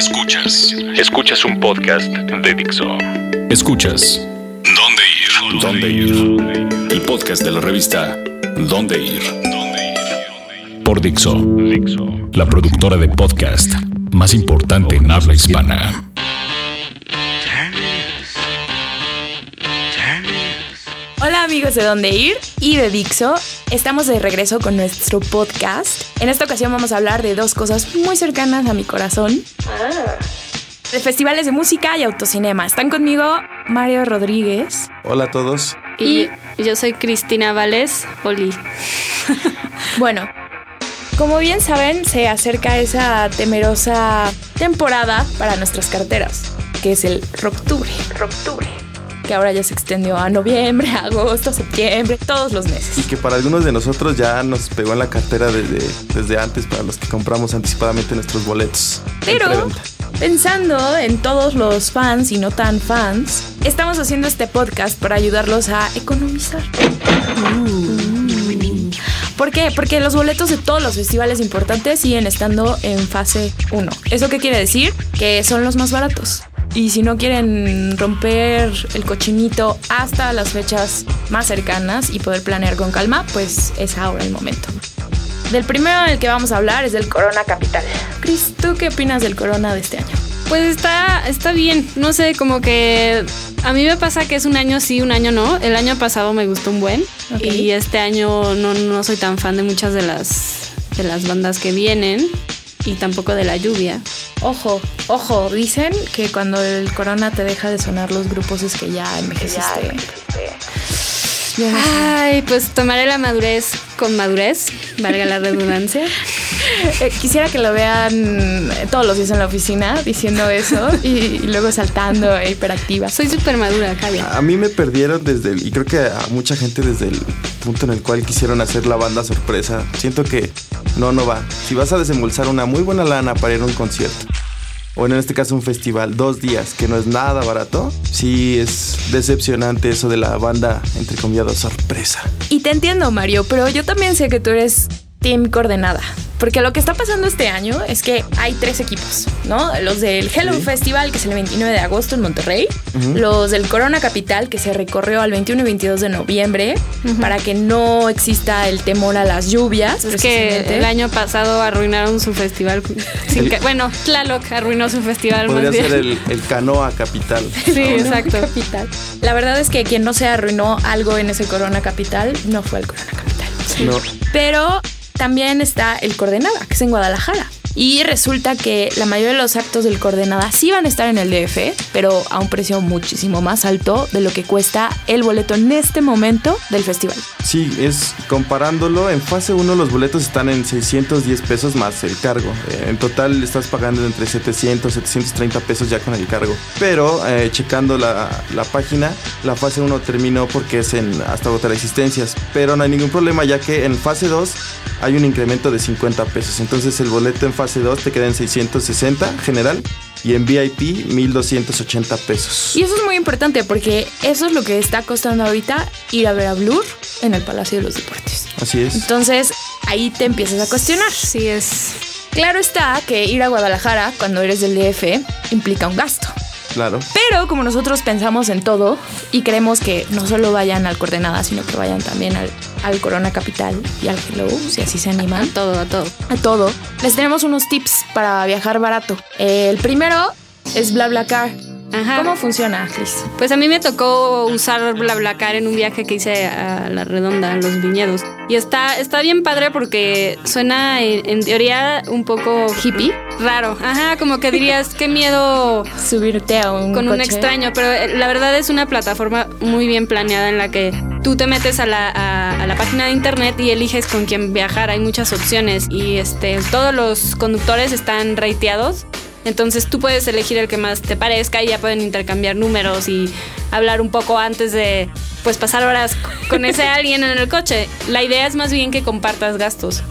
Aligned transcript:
Escuchas. 0.00 0.74
Escuchas 0.96 1.44
un 1.44 1.60
podcast 1.60 2.10
de 2.10 2.54
Dixo. 2.54 2.86
Escuchas. 3.50 4.18
¿Dónde 4.64 5.02
ir? 5.20 5.60
¿Dónde 5.60 5.90
ir? 5.90 6.90
El 6.90 7.02
podcast 7.02 7.42
de 7.42 7.50
la 7.50 7.60
revista 7.60 8.16
¿Dónde 8.56 8.98
ir? 8.98 9.20
Por 10.84 11.02
Dixo. 11.02 11.36
La 12.32 12.46
productora 12.46 12.96
de 12.96 13.10
podcast 13.10 13.74
más 14.10 14.32
importante 14.32 14.96
en 14.96 15.10
habla 15.10 15.34
hispana. 15.34 16.09
Amigos 21.50 21.74
de 21.74 21.82
Dónde 21.82 22.10
Ir 22.10 22.36
y 22.60 22.76
de 22.76 22.90
Dixo. 22.90 23.34
Estamos 23.72 24.06
de 24.06 24.20
regreso 24.20 24.60
con 24.60 24.76
nuestro 24.76 25.18
podcast. 25.18 26.02
En 26.20 26.28
esta 26.28 26.44
ocasión 26.44 26.70
vamos 26.70 26.92
a 26.92 26.98
hablar 26.98 27.22
de 27.22 27.34
dos 27.34 27.54
cosas 27.54 27.96
muy 27.96 28.14
cercanas 28.14 28.68
a 28.68 28.72
mi 28.72 28.84
corazón. 28.84 29.42
De 30.92 31.00
festivales 31.00 31.46
de 31.46 31.52
música 31.52 31.98
y 31.98 32.04
autocinema. 32.04 32.66
Están 32.66 32.88
conmigo 32.88 33.24
Mario 33.66 34.04
Rodríguez. 34.04 34.90
Hola 35.02 35.24
a 35.24 35.30
todos. 35.32 35.76
Y 35.98 36.28
yo 36.56 36.76
soy 36.76 36.92
Cristina 36.92 37.52
Vales, 37.52 38.04
Oli. 38.22 38.54
Bueno, 39.98 40.28
como 41.18 41.38
bien 41.38 41.60
saben, 41.60 42.04
se 42.04 42.28
acerca 42.28 42.78
esa 42.78 43.28
temerosa 43.28 44.30
temporada 44.56 45.26
para 45.36 45.56
nuestras 45.56 45.88
carteras, 45.88 46.52
que 46.80 46.92
es 46.92 47.04
el 47.04 47.20
Rocktubre. 47.40 47.90
Rocktubre. 48.16 48.79
Que 49.30 49.34
ahora 49.34 49.52
ya 49.52 49.62
se 49.62 49.74
extendió 49.74 50.16
a 50.16 50.28
noviembre, 50.28 50.90
agosto, 51.04 51.52
septiembre, 51.52 52.18
todos 52.26 52.50
los 52.50 52.64
meses. 52.64 52.98
Y 52.98 53.02
que 53.02 53.16
para 53.16 53.36
algunos 53.36 53.64
de 53.64 53.70
nosotros 53.70 54.16
ya 54.16 54.42
nos 54.42 54.68
pegó 54.70 54.92
en 54.92 54.98
la 54.98 55.08
cartera 55.08 55.52
desde, 55.52 55.78
desde 56.12 56.36
antes, 56.36 56.66
para 56.66 56.82
los 56.82 56.96
que 56.96 57.06
compramos 57.06 57.54
anticipadamente 57.54 58.16
nuestros 58.16 58.44
boletos. 58.44 59.02
Pero 59.24 59.68
pensando 60.18 60.98
en 60.98 61.18
todos 61.18 61.54
los 61.54 61.92
fans 61.92 62.32
y 62.32 62.38
no 62.38 62.50
tan 62.50 62.80
fans, 62.80 63.44
estamos 63.62 64.00
haciendo 64.00 64.26
este 64.26 64.48
podcast 64.48 64.98
para 64.98 65.14
ayudarlos 65.14 65.68
a 65.68 65.88
economizar. 65.94 66.64
¿Por 69.36 69.52
qué? 69.52 69.70
Porque 69.72 70.00
los 70.00 70.16
boletos 70.16 70.50
de 70.50 70.58
todos 70.58 70.82
los 70.82 70.96
festivales 70.96 71.38
importantes 71.38 72.00
siguen 72.00 72.26
estando 72.26 72.76
en 72.82 72.98
fase 72.98 73.52
1. 73.70 73.92
¿Eso 74.10 74.28
qué 74.28 74.38
quiere 74.38 74.58
decir? 74.58 74.92
Que 75.16 75.44
son 75.44 75.62
los 75.62 75.76
más 75.76 75.92
baratos. 75.92 76.42
Y 76.74 76.90
si 76.90 77.02
no 77.02 77.16
quieren 77.16 77.96
romper 77.98 78.72
el 78.94 79.04
cochinito 79.04 79.78
hasta 79.88 80.32
las 80.32 80.50
fechas 80.50 81.04
más 81.28 81.46
cercanas 81.46 82.10
y 82.10 82.20
poder 82.20 82.42
planear 82.42 82.76
con 82.76 82.92
calma, 82.92 83.26
pues 83.32 83.72
es 83.76 83.98
ahora 83.98 84.24
el 84.24 84.30
momento. 84.30 84.68
Del 85.50 85.64
primero 85.64 86.02
del 86.06 86.18
que 86.20 86.28
vamos 86.28 86.52
a 86.52 86.58
hablar 86.58 86.84
es 86.84 86.92
del 86.92 87.08
Corona 87.08 87.42
Capital. 87.44 87.82
Chris, 88.20 88.54
¿tú 88.56 88.74
qué 88.78 88.88
opinas 88.88 89.20
del 89.20 89.34
Corona 89.34 89.74
de 89.74 89.80
este 89.80 89.98
año? 89.98 90.16
Pues 90.48 90.64
está, 90.64 91.24
está 91.26 91.50
bien. 91.52 91.88
No 91.96 92.12
sé, 92.12 92.34
como 92.36 92.60
que 92.60 93.24
a 93.64 93.72
mí 93.72 93.84
me 93.84 93.96
pasa 93.96 94.26
que 94.26 94.36
es 94.36 94.46
un 94.46 94.56
año 94.56 94.80
sí, 94.80 95.02
un 95.02 95.10
año 95.10 95.32
no. 95.32 95.56
El 95.56 95.74
año 95.74 95.96
pasado 95.96 96.32
me 96.32 96.46
gustó 96.46 96.70
un 96.70 96.80
buen. 96.80 97.02
Ok. 97.34 97.42
Y 97.42 97.72
este 97.72 97.98
año 97.98 98.54
no, 98.54 98.74
no 98.74 99.02
soy 99.02 99.16
tan 99.16 99.38
fan 99.38 99.56
de 99.56 99.64
muchas 99.64 99.92
de 99.92 100.02
las, 100.02 100.70
de 100.96 101.02
las 101.02 101.26
bandas 101.26 101.58
que 101.58 101.72
vienen. 101.72 102.28
Y 102.84 102.94
tampoco 102.94 103.34
de 103.34 103.44
la 103.44 103.56
lluvia. 103.56 104.00
Ojo, 104.42 104.80
ojo, 105.08 105.50
dicen 105.50 105.92
que 106.14 106.32
cuando 106.32 106.62
el 106.62 106.92
corona 106.94 107.30
te 107.30 107.44
deja 107.44 107.70
de 107.70 107.78
sonar 107.78 108.10
los 108.10 108.28
grupos 108.28 108.62
es 108.62 108.74
que 108.76 108.90
ya 108.90 109.18
envejeciste. 109.18 109.82
Yo 109.82 109.92
no 109.92 110.00
Ay, 111.66 112.42
pues 112.42 112.68
tomaré 112.70 113.06
la 113.06 113.18
madurez 113.18 113.72
con 113.96 114.16
madurez, 114.16 114.66
valga 115.00 115.24
la 115.24 115.38
redundancia. 115.38 116.04
Eh, 117.00 117.10
quisiera 117.20 117.48
que 117.48 117.58
lo 117.58 117.72
vean 117.72 118.70
todos 118.90 119.06
los 119.06 119.16
días 119.16 119.30
en 119.30 119.38
la 119.38 119.46
oficina 119.46 120.00
diciendo 120.02 120.48
eso 120.50 120.90
y, 121.02 121.08
y 121.08 121.38
luego 121.46 121.72
saltando 121.72 122.36
e 122.36 122.50
hiperactiva. 122.50 123.08
Soy 123.08 123.28
súper 123.28 123.56
madura, 123.56 123.96
Javier. 123.98 124.24
A 124.30 124.42
mí 124.42 124.56
me 124.56 124.68
perdieron 124.68 125.24
desde 125.24 125.50
el, 125.50 125.66
y 125.66 125.70
creo 125.70 125.84
que 125.84 125.98
a 125.98 126.26
mucha 126.30 126.56
gente 126.56 126.82
desde 126.82 127.08
el 127.08 127.18
punto 127.64 127.86
en 127.86 127.92
el 127.92 128.02
cual 128.02 128.24
quisieron 128.24 128.60
hacer 128.60 128.86
la 128.86 128.96
banda 128.96 129.24
sorpresa. 129.24 129.82
Siento 129.98 130.22
que 130.22 130.50
no, 130.96 131.12
no 131.12 131.26
va. 131.26 131.42
Si 131.66 131.74
vas 131.74 131.92
a 131.92 131.98
desembolsar 131.98 132.46
una 132.48 132.66
muy 132.66 132.82
buena 132.82 133.04
lana 133.04 133.34
para 133.34 133.54
ir 133.54 133.62
a 133.62 133.64
un 133.64 133.72
concierto, 133.72 134.26
o 135.00 135.06
en 135.06 135.12
este 135.14 135.32
caso 135.32 135.54
un 135.54 135.62
festival, 135.62 136.14
dos 136.14 136.42
días, 136.42 136.74
que 136.74 136.86
no 136.86 136.98
es 136.98 137.06
nada 137.06 137.42
barato, 137.42 137.90
sí 138.12 138.58
es 138.58 138.98
decepcionante 139.10 139.88
eso 139.88 140.10
de 140.10 140.18
la 140.18 140.36
banda, 140.36 140.82
entre 140.94 141.16
comillas, 141.16 141.56
sorpresa. 141.56 142.20
Y 142.50 142.60
te 142.60 142.70
entiendo, 142.70 143.10
Mario, 143.10 143.44
pero 143.44 143.66
yo 143.70 143.82
también 143.82 144.14
sé 144.14 144.28
que 144.28 144.40
tú 144.40 144.50
eres 144.50 144.88
team 145.20 145.50
coordenada. 145.50 146.02
Porque 146.40 146.62
lo 146.62 146.72
que 146.72 146.80
está 146.80 146.94
pasando 146.94 147.28
este 147.28 147.48
año 147.48 147.80
es 147.86 148.02
que 148.02 148.24
hay 148.38 148.54
tres 148.54 148.80
equipos, 148.80 149.26
¿no? 149.44 149.70
Los 149.82 150.00
del 150.00 150.30
Hello 150.34 150.54
Sí. 150.54 150.62
Festival, 150.62 151.12
que 151.12 151.18
es 151.18 151.26
el 151.26 151.34
29 151.34 151.70
de 151.72 151.78
agosto 151.78 152.14
en 152.16 152.22
Monterrey. 152.22 152.66
Los 153.14 153.50
del 153.50 153.68
Corona 153.68 154.00
Capital, 154.00 154.48
que 154.48 154.58
se 154.58 154.72
recorrió 154.72 155.20
al 155.20 155.30
21 155.30 155.60
y 155.60 155.64
22 155.64 156.00
de 156.00 156.08
noviembre, 156.08 156.74
para 157.20 157.36
que 157.36 157.52
no 157.54 158.08
exista 158.08 158.68
el 158.68 158.80
temor 158.82 159.16
a 159.18 159.24
las 159.24 159.50
lluvias. 159.50 160.04
Es 160.04 160.20
que 160.22 160.60
el 160.78 160.84
año 160.84 161.08
pasado 161.10 161.60
arruinaron 161.62 162.18
su 162.20 162.32
festival. 162.32 162.82
sin 163.28 163.44
El- 163.44 163.50
que- 163.50 163.58
bueno, 163.60 163.90
Tlaloc 164.06 164.50
arruinó 164.50 164.88
su 164.88 165.02
festival 165.02 165.46
Podría 165.46 165.64
más 165.64 165.72
bien. 165.72 165.84
ser 165.90 165.94
el, 166.00 166.18
el 166.30 166.42
Canoa 166.46 166.90
Capital. 166.92 167.44
Sí, 167.66 167.74
¿no? 167.74 167.84
exacto. 167.90 168.40
Capital. 168.40 168.88
La 169.20 169.34
verdad 169.34 169.60
es 169.60 169.68
que 169.68 169.84
quien 169.84 170.02
no 170.04 170.14
se 170.14 170.26
arruinó 170.26 170.78
algo 170.84 171.18
en 171.18 171.28
ese 171.28 171.44
Corona 171.44 171.82
Capital 171.82 172.32
no 172.46 172.62
fue 172.62 172.80
el 172.80 172.86
Corona 172.86 173.06
Capital. 173.14 173.86
No. 173.86 173.98
Pero 174.32 174.80
también 175.20 175.60
está 175.60 175.96
el 175.96 176.16
Coordenada, 176.16 176.58
que 176.66 176.72
es 176.72 176.80
en 176.80 176.88
Guadalajara. 176.88 177.46
Y 177.74 178.02
resulta 178.04 178.56
que 178.56 178.88
la 178.96 179.04
mayoría 179.04 179.32
de 179.32 179.38
los 179.38 179.54
actos 179.54 179.84
del 179.84 179.98
Coordenada 179.98 180.50
sí 180.50 180.70
van 180.70 180.86
a 180.86 180.88
estar 180.88 181.08
en 181.08 181.18
el 181.18 181.30
DF, 181.30 181.76
pero 181.92 182.22
a 182.30 182.38
un 182.38 182.48
precio 182.48 182.80
muchísimo 182.80 183.42
más 183.42 183.66
alto 183.66 184.08
de 184.12 184.22
lo 184.22 184.32
que 184.32 184.44
cuesta 184.44 184.88
el 185.06 185.22
boleto 185.22 185.54
en 185.54 185.70
este 185.72 186.00
momento 186.00 186.56
del 186.70 186.82
festival. 186.82 187.16
Sí, 187.44 187.70
es 187.78 188.14
comparándolo, 188.28 189.10
en 189.10 189.20
fase 189.20 189.52
1 189.52 189.74
los 189.74 189.92
boletos 189.92 190.22
están 190.22 190.48
en 190.48 190.64
610 190.64 191.42
pesos 191.42 191.76
más 191.76 192.02
el 192.02 192.18
cargo. 192.18 192.50
Eh, 192.70 192.86
en 192.88 192.96
total 192.96 193.42
estás 193.42 193.66
pagando 193.66 194.04
entre 194.06 194.24
700, 194.24 194.94
730 194.94 195.60
pesos 195.60 195.90
ya 195.90 195.98
con 196.00 196.14
el 196.14 196.26
cargo. 196.26 196.56
Pero 196.78 197.26
eh, 197.28 197.50
checando 197.52 197.98
la, 197.98 198.42
la 198.54 198.64
página, 198.64 199.12
la 199.44 199.54
fase 199.54 199.82
1 199.82 200.00
terminó 200.00 200.48
porque 200.48 200.78
es 200.78 200.94
en 200.94 201.12
hasta 201.22 201.50
agotar 201.50 201.72
existencias. 201.72 202.34
Pero 202.54 202.74
no 202.74 202.84
hay 202.84 202.90
ningún 202.90 203.10
problema 203.10 203.44
ya 203.44 203.60
que 203.60 203.84
en 203.84 203.96
fase 203.96 204.26
2 204.26 204.54
hay 205.00 205.16
un 205.16 205.24
incremento 205.24 205.70
de 205.70 205.78
50 205.78 206.24
pesos. 206.26 206.60
Entonces 206.60 206.98
el 207.00 207.08
boleto 207.08 207.46
en 207.46 207.52
fase 207.52 207.80
2 207.80 208.00
te 208.00 208.12
queda 208.12 208.26
en 208.26 208.34
660 208.34 209.38
general 209.38 209.82
y 210.24 210.34
en 210.34 210.44
VIP 210.44 211.06
1280 211.06 212.16
pesos. 212.18 212.76
Y 212.76 212.82
eso 212.82 212.94
es 212.96 213.04
muy 213.04 213.16
importante 213.16 213.64
porque 213.64 214.06
eso 214.22 214.46
es 214.46 214.52
lo 214.52 214.62
que 214.62 214.78
está 214.78 215.02
costando 215.02 215.44
ahorita 215.44 215.88
ir 216.12 216.26
a 216.26 216.32
ver 216.32 216.46
a 216.46 216.54
Blur 216.54 216.84
en 217.22 217.34
el 217.34 217.42
Palacio 217.42 217.78
de 217.78 217.84
los 217.84 217.94
Deportes. 217.94 218.46
Así 218.60 218.80
es. 218.82 218.94
Entonces 218.94 219.52
ahí 219.86 220.10
te 220.10 220.24
empiezas 220.24 220.60
a 220.60 220.68
cuestionar. 220.68 221.10
Sí, 221.12 221.46
es. 221.48 221.92
Claro 222.30 222.60
está 222.60 223.00
que 223.06 223.24
ir 223.24 223.42
a 223.42 223.48
Guadalajara 223.48 224.12
cuando 224.18 224.40
eres 224.40 224.60
del 224.60 224.76
DF 224.76 225.52
implica 225.52 225.88
un 225.88 225.96
gasto. 225.96 226.28
Claro. 226.72 226.98
Pero 227.14 227.48
como 227.48 227.62
nosotros 227.64 228.02
pensamos 228.02 228.48
en 228.48 228.62
todo 228.62 228.96
y 229.32 229.42
creemos 229.42 229.80
que 229.80 230.06
no 230.10 230.26
solo 230.26 230.52
vayan 230.52 230.86
al 230.86 230.98
Coordenada, 230.98 231.42
sino 231.44 231.64
que 231.64 231.76
vayan 231.76 232.00
también 232.00 232.36
al, 232.36 232.48
al 232.84 233.00
Corona 233.00 233.32
Capital 233.32 233.80
y 234.02 234.08
al 234.08 234.16
Hello, 234.18 234.48
si 234.48 234.80
así 234.80 234.98
se 234.98 235.10
A 235.10 235.12
animan, 235.12 235.48
todo, 235.48 235.78
a 235.78 235.84
todo. 235.84 236.06
a 236.28 236.36
todo, 236.36 236.70
les 237.02 237.14
tenemos 237.16 237.42
unos 237.42 237.68
tips 237.68 238.04
para 238.14 238.46
viajar 238.46 238.78
barato. 238.78 239.16
El 239.38 239.78
primero 239.78 240.16
es 240.74 240.94
BlaBlaCar. 240.94 241.50
Ajá. 241.92 242.18
¿Cómo 242.18 242.36
funciona, 242.36 242.88
Cris? 242.94 243.16
Pues 243.36 243.50
a 243.50 243.56
mí 243.56 243.66
me 243.68 243.80
tocó 243.80 244.46
usar 244.46 244.94
BlaBlaCar 244.94 245.56
en 245.56 245.66
un 245.66 245.74
viaje 245.74 246.04
que 246.04 246.14
hice 246.14 246.46
a 246.46 246.88
La 246.88 247.02
Redonda, 247.02 247.52
en 247.52 247.62
los 247.62 247.82
viñedos. 247.82 248.22
Y 248.50 248.56
está, 248.56 248.98
está 248.98 249.22
bien 249.22 249.44
padre 249.44 249.70
porque 249.70 250.36
suena 250.42 251.00
en, 251.00 251.24
en 251.24 251.44
teoría 251.44 252.02
un 252.08 252.24
poco 252.24 252.66
¿Hippie? 252.82 253.14
raro. 253.38 253.78
Ajá, 253.80 254.16
como 254.16 254.40
que 254.40 254.50
dirías, 254.50 254.92
qué 254.92 255.06
miedo 255.06 255.84
Subirte 255.96 256.58
a 256.58 256.72
un 256.72 256.92
con 256.92 257.08
un 257.08 257.20
extraño, 257.20 257.70
pero 257.72 257.92
eh, 257.92 258.18
la 258.18 258.26
verdad 258.26 258.58
es 258.58 258.68
una 258.68 258.86
plataforma 258.86 259.46
muy 259.60 259.86
bien 259.86 260.08
planeada 260.08 260.48
en 260.48 260.58
la 260.58 260.68
que 260.68 260.92
tú 261.22 261.36
te 261.36 261.46
metes 261.46 261.78
a 261.78 261.86
la, 261.86 262.10
a, 262.10 262.60
a 262.60 262.66
la 262.66 262.74
página 262.74 263.04
de 263.06 263.12
internet 263.12 263.54
y 263.60 263.70
eliges 263.70 264.08
con 264.08 264.26
quién 264.26 264.52
viajar. 264.52 264.90
Hay 264.90 264.98
muchas 264.98 265.32
opciones 265.32 265.86
y 265.88 266.16
este, 266.16 266.58
todos 266.72 266.92
los 266.92 267.36
conductores 267.36 267.92
están 267.92 268.36
rateados. 268.36 269.06
Entonces 269.50 269.90
tú 269.90 269.98
puedes 269.98 270.28
elegir 270.28 270.58
el 270.58 270.68
que 270.68 270.76
más 270.76 271.02
te 271.02 271.16
parezca 271.16 271.60
y 271.60 271.66
ya 271.66 271.78
pueden 271.78 272.00
intercambiar 272.00 272.54
números 272.54 273.08
y 273.08 273.28
hablar 273.72 274.00
un 274.00 274.08
poco 274.08 274.38
antes 274.38 274.70
de 274.70 275.10
pues 275.42 275.58
pasar 275.58 275.82
horas 275.82 276.16
con 276.48 276.64
ese 276.64 276.84
alguien 276.88 277.24
en 277.24 277.36
el 277.36 277.48
coche. 277.48 277.88
La 278.08 278.22
idea 278.22 278.46
es 278.46 278.54
más 278.54 278.72
bien 278.72 278.92
que 278.92 279.02
compartas 279.02 279.58
gastos. 279.58 280.04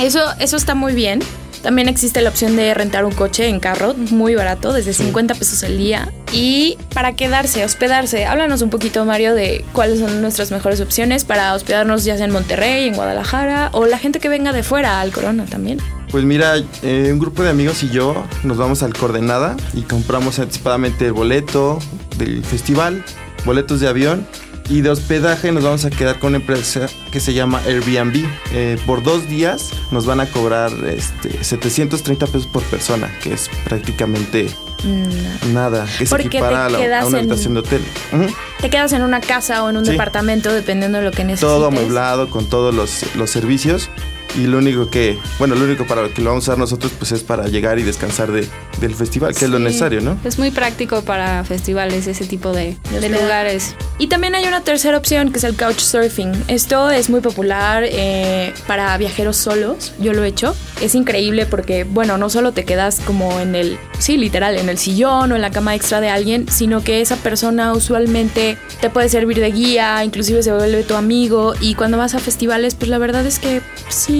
Eso, 0.00 0.24
eso 0.40 0.56
está 0.56 0.74
muy 0.74 0.92
bien. 0.92 1.20
También 1.62 1.88
existe 1.88 2.20
la 2.20 2.30
opción 2.30 2.56
de 2.56 2.72
rentar 2.74 3.04
un 3.04 3.12
coche 3.12 3.48
en 3.48 3.60
carro, 3.60 3.94
muy 3.94 4.34
barato, 4.34 4.72
desde 4.72 4.92
50 4.92 5.34
pesos 5.34 5.62
al 5.62 5.76
día. 5.76 6.12
Y 6.32 6.78
para 6.94 7.14
quedarse, 7.14 7.64
hospedarse, 7.64 8.24
háblanos 8.24 8.62
un 8.62 8.70
poquito, 8.70 9.04
Mario, 9.04 9.34
de 9.34 9.64
cuáles 9.72 10.00
son 10.00 10.22
nuestras 10.22 10.50
mejores 10.50 10.80
opciones 10.80 11.24
para 11.24 11.54
hospedarnos 11.54 12.04
ya 12.04 12.16
sea 12.16 12.24
en 12.24 12.32
Monterrey, 12.32 12.88
en 12.88 12.94
Guadalajara, 12.94 13.70
o 13.72 13.86
la 13.86 13.98
gente 13.98 14.20
que 14.20 14.28
venga 14.28 14.52
de 14.52 14.62
fuera 14.62 15.00
al 15.00 15.12
Corona 15.12 15.44
también. 15.44 15.78
Pues 16.10 16.24
mira, 16.24 16.56
eh, 16.82 17.10
un 17.12 17.18
grupo 17.18 17.42
de 17.42 17.50
amigos 17.50 17.82
y 17.82 17.90
yo 17.90 18.24
nos 18.42 18.56
vamos 18.56 18.82
al 18.82 18.92
Coordenada 18.94 19.56
y 19.74 19.82
compramos 19.82 20.38
anticipadamente 20.38 21.06
el 21.06 21.12
boleto 21.12 21.78
del 22.18 22.44
festival, 22.44 23.04
boletos 23.44 23.80
de 23.80 23.88
avión 23.88 24.26
y 24.70 24.80
de 24.80 24.88
hospedaje 24.90 25.52
nos 25.52 25.64
vamos 25.64 25.84
a 25.84 25.90
quedar 25.90 26.18
con 26.18 26.28
una 26.28 26.36
empresa 26.38 26.86
que 27.10 27.20
se 27.20 27.34
llama 27.34 27.60
Airbnb. 27.66 28.24
Eh, 28.52 28.78
por 28.86 29.02
dos 29.02 29.28
días 29.28 29.70
nos 29.90 30.06
van 30.06 30.20
a 30.20 30.26
cobrar 30.26 30.72
este, 30.86 31.42
730 31.44 32.26
pesos 32.26 32.46
por 32.46 32.62
persona, 32.62 33.12
que 33.22 33.34
es 33.34 33.50
prácticamente 33.64 34.48
Mm, 34.82 35.52
nada, 35.52 35.86
que 35.98 36.06
se 36.06 36.16
equipara 36.22 36.64
a, 36.64 36.66
te 36.68 36.72
la- 36.72 36.78
a 36.78 36.80
quedas 36.80 37.04
una 37.04 37.18
en- 37.18 37.24
habitación 37.24 37.52
de 37.52 37.60
hotel. 37.60 37.82
Te 38.62 38.70
quedas 38.70 38.94
en 38.94 39.02
una 39.02 39.20
casa 39.20 39.62
o 39.62 39.68
en 39.68 39.76
un 39.76 39.84
Sí. 39.84 39.90
departamento 39.90 40.50
dependiendo 40.54 40.96
de 40.96 41.04
lo 41.04 41.10
que 41.10 41.22
necesites. 41.22 41.40
Todo 41.52 41.66
amueblado 41.66 42.30
con 42.30 42.46
todos 42.46 42.74
los, 42.74 43.04
los 43.14 43.28
servicios. 43.28 43.90
Y 44.36 44.46
lo 44.46 44.58
único 44.58 44.90
que, 44.90 45.18
bueno, 45.38 45.54
lo 45.54 45.64
único 45.64 45.86
para 45.86 46.02
lo 46.02 46.14
que 46.14 46.22
lo 46.22 46.30
vamos 46.30 46.48
a 46.48 46.52
usar 46.52 46.58
nosotros 46.58 46.92
pues 46.98 47.12
es 47.12 47.22
para 47.22 47.48
llegar 47.48 47.78
y 47.78 47.82
descansar 47.82 48.30
de, 48.30 48.46
del 48.80 48.94
festival, 48.94 49.34
que 49.34 49.44
es 49.44 49.50
lo 49.50 49.58
necesario, 49.58 50.00
¿no? 50.00 50.16
Es 50.24 50.38
muy 50.38 50.50
práctico 50.50 51.02
para 51.02 51.42
festivales, 51.44 52.06
ese 52.06 52.26
tipo 52.26 52.52
de, 52.52 52.76
de 52.90 53.08
lugares. 53.08 53.74
Y 53.98 54.06
también 54.06 54.34
hay 54.34 54.46
una 54.46 54.62
tercera 54.62 54.96
opción 54.96 55.32
que 55.32 55.38
es 55.38 55.44
el 55.44 55.56
couchsurfing. 55.56 56.32
Esto 56.48 56.90
es 56.90 57.10
muy 57.10 57.20
popular 57.20 57.84
eh, 57.86 58.54
para 58.66 58.96
viajeros 58.96 59.36
solos. 59.36 59.92
Yo 60.00 60.12
lo 60.12 60.24
he 60.24 60.28
hecho. 60.28 60.54
Es 60.80 60.94
increíble 60.94 61.44
porque, 61.44 61.84
bueno, 61.84 62.16
no 62.16 62.30
solo 62.30 62.52
te 62.52 62.64
quedas 62.64 63.00
como 63.00 63.40
en 63.40 63.54
el, 63.54 63.78
sí, 63.98 64.16
literal, 64.16 64.56
en 64.56 64.68
el 64.68 64.78
sillón 64.78 65.32
o 65.32 65.36
en 65.36 65.42
la 65.42 65.50
cama 65.50 65.74
extra 65.74 66.00
de 66.00 66.08
alguien, 66.08 66.46
sino 66.48 66.82
que 66.82 67.00
esa 67.00 67.16
persona 67.16 67.74
usualmente 67.74 68.56
te 68.80 68.90
puede 68.90 69.08
servir 69.08 69.40
de 69.40 69.50
guía, 69.50 70.02
inclusive 70.04 70.42
se 70.42 70.52
vuelve 70.52 70.82
tu 70.84 70.94
amigo. 70.94 71.54
Y 71.60 71.74
cuando 71.74 71.98
vas 71.98 72.14
a 72.14 72.20
festivales, 72.20 72.74
pues 72.76 72.88
la 72.88 72.98
verdad 72.98 73.26
es 73.26 73.38
que 73.38 73.60
sí 73.88 74.19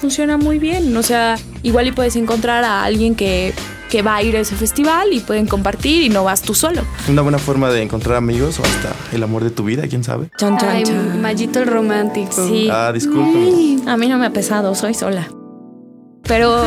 funciona 0.00 0.36
muy 0.36 0.58
bien. 0.58 0.96
O 0.96 1.02
sea, 1.02 1.36
igual 1.62 1.88
y 1.88 1.92
puedes 1.92 2.16
encontrar 2.16 2.64
a 2.64 2.84
alguien 2.84 3.14
que 3.14 3.54
que 3.88 4.02
va 4.02 4.16
a 4.16 4.22
ir 4.22 4.36
a 4.36 4.40
ese 4.40 4.56
festival 4.56 5.12
y 5.12 5.20
pueden 5.20 5.46
compartir 5.46 6.02
y 6.02 6.08
no 6.08 6.24
vas 6.24 6.42
tú 6.42 6.54
solo. 6.54 6.82
Una 7.08 7.22
buena 7.22 7.38
forma 7.38 7.70
de 7.70 7.82
encontrar 7.82 8.16
amigos 8.16 8.58
o 8.58 8.62
hasta 8.64 8.94
el 9.12 9.22
amor 9.22 9.44
de 9.44 9.50
tu 9.50 9.64
vida, 9.64 9.84
quién 9.88 10.04
sabe. 10.04 10.28
Chan, 10.36 10.58
chan, 10.58 10.68
Ay, 10.68 10.82
chan. 10.84 11.20
Mallito 11.20 11.60
el 11.60 11.66
romántico. 11.66 12.46
Sí. 12.46 12.68
Ah, 12.70 12.92
discúlpame. 12.92 13.78
A 13.86 13.96
mí 13.96 14.08
no 14.08 14.18
me 14.18 14.26
ha 14.26 14.30
pesado, 14.30 14.74
soy 14.74 14.94
sola. 14.94 15.28
Pero, 16.24 16.62